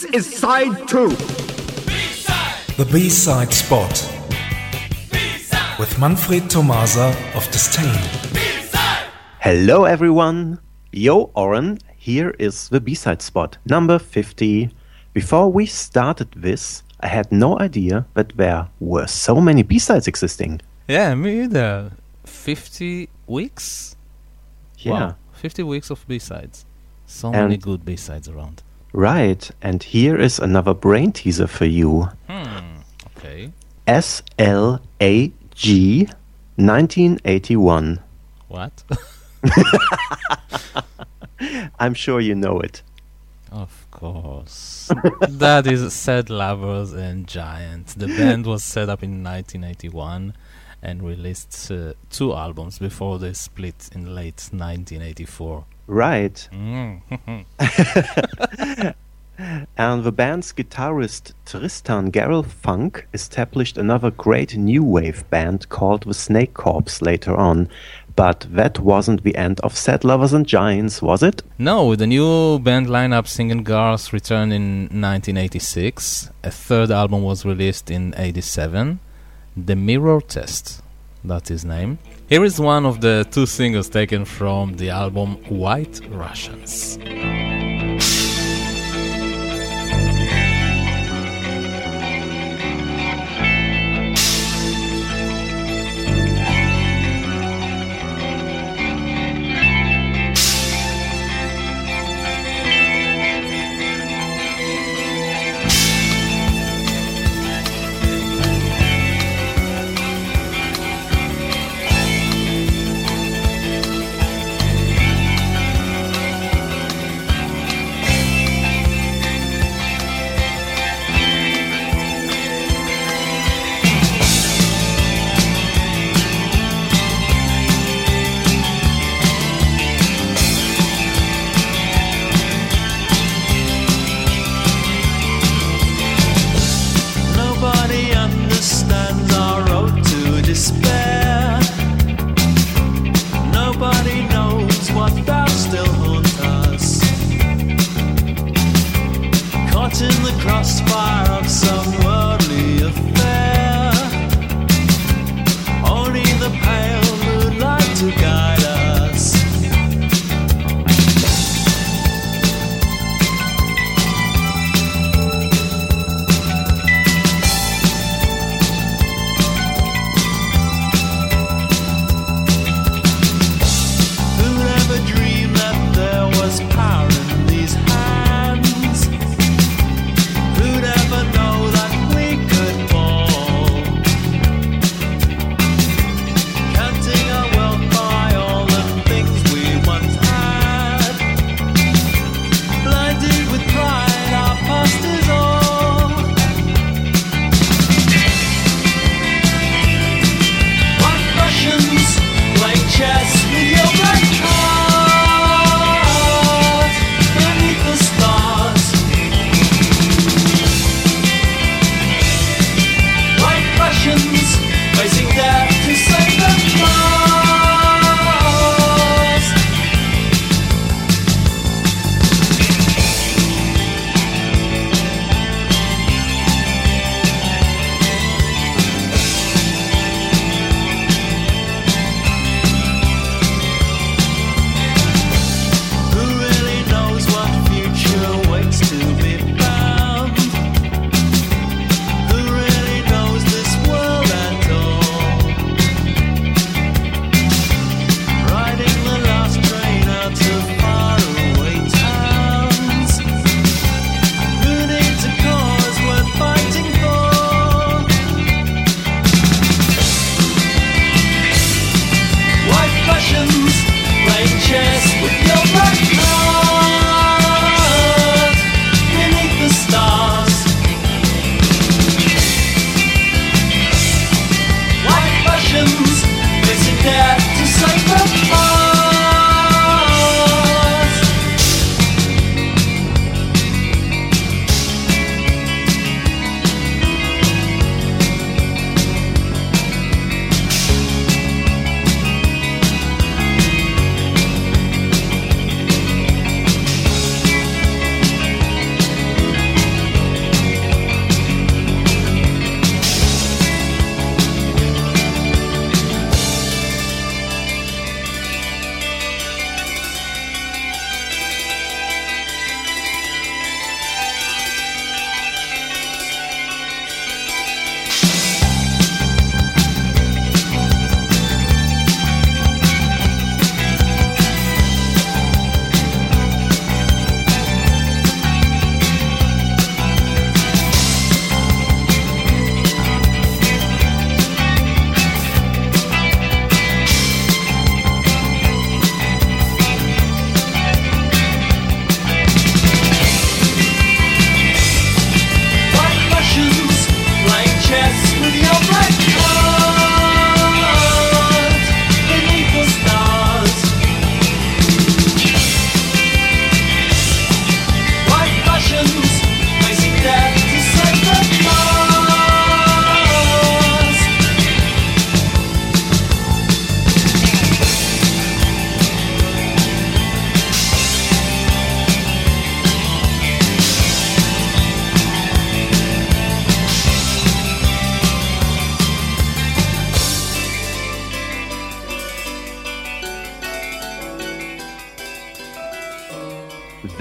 [0.00, 1.10] This is side two.
[2.78, 3.92] The B-side spot
[5.78, 8.00] with Manfred Tomasa of Disdain.
[9.40, 10.58] Hello, everyone.
[10.90, 11.80] Yo, Oren.
[11.98, 14.70] Here is the B-side spot, number 50.
[15.12, 20.62] Before we started this, I had no idea that there were so many B-sides existing.
[20.88, 21.92] Yeah, me either.
[22.24, 23.96] 50 weeks?
[24.78, 24.92] Yeah.
[24.92, 26.64] Wow, 50 weeks of B-sides.
[27.04, 28.62] So many good B-sides around.
[28.92, 29.50] Right.
[29.62, 32.08] And here is another brain teaser for you.
[32.28, 32.80] Hmm,
[33.16, 33.52] okay.
[33.86, 34.78] SLAG
[36.56, 38.00] 1981.
[38.48, 38.82] What?
[41.78, 42.82] I'm sure you know it.
[43.50, 44.90] of course.
[45.28, 47.94] that is Sad Lovers and Giants.
[47.94, 50.34] The band was set up in 1981
[50.82, 55.64] and released uh, two albums before they split in late 1984.
[55.90, 56.48] Right.
[56.52, 57.44] Mm.
[59.76, 66.14] And the band's guitarist Tristan Garel Funk established another great new wave band called the
[66.14, 67.68] Snake Corps later on.
[68.14, 71.42] But that wasn't the end of Sad Lovers and Giants, was it?
[71.58, 76.30] No, with the new band lineup, Singing Girls returned in 1986.
[76.44, 79.00] A third album was released in 87.
[79.56, 80.82] The Mirror Test,
[81.24, 81.98] that's his name.
[82.28, 86.98] Here is one of the two singles taken from the album White Russians.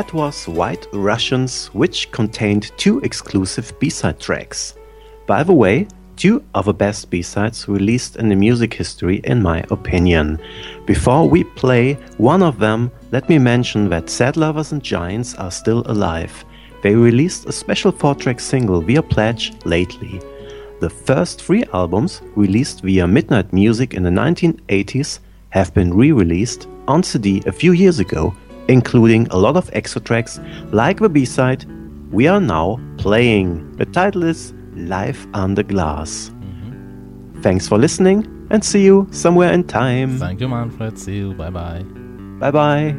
[0.00, 4.72] That was White Russians, which contained two exclusive B-side tracks.
[5.26, 9.62] By the way, two of the best B-sides released in the music history in my
[9.70, 10.40] opinion.
[10.86, 15.50] Before we play one of them, let me mention that Sad Lovers and Giants are
[15.50, 16.46] still alive.
[16.82, 20.18] They released a special 4-track single via Pledge lately.
[20.80, 25.18] The first three albums, released via Midnight Music in the 1980s,
[25.50, 28.34] have been re-released on CD a few years ago
[28.70, 30.40] including a lot of extra tracks
[30.72, 31.64] like the B side
[32.10, 33.76] we are now playing.
[33.76, 36.30] The title is Life Under Glass.
[36.30, 37.42] Mm-hmm.
[37.42, 40.18] Thanks for listening and see you somewhere in time.
[40.18, 40.98] Thank you, Manfred.
[40.98, 41.34] See you.
[41.34, 41.84] Bye bye.
[42.40, 42.96] Bye bye.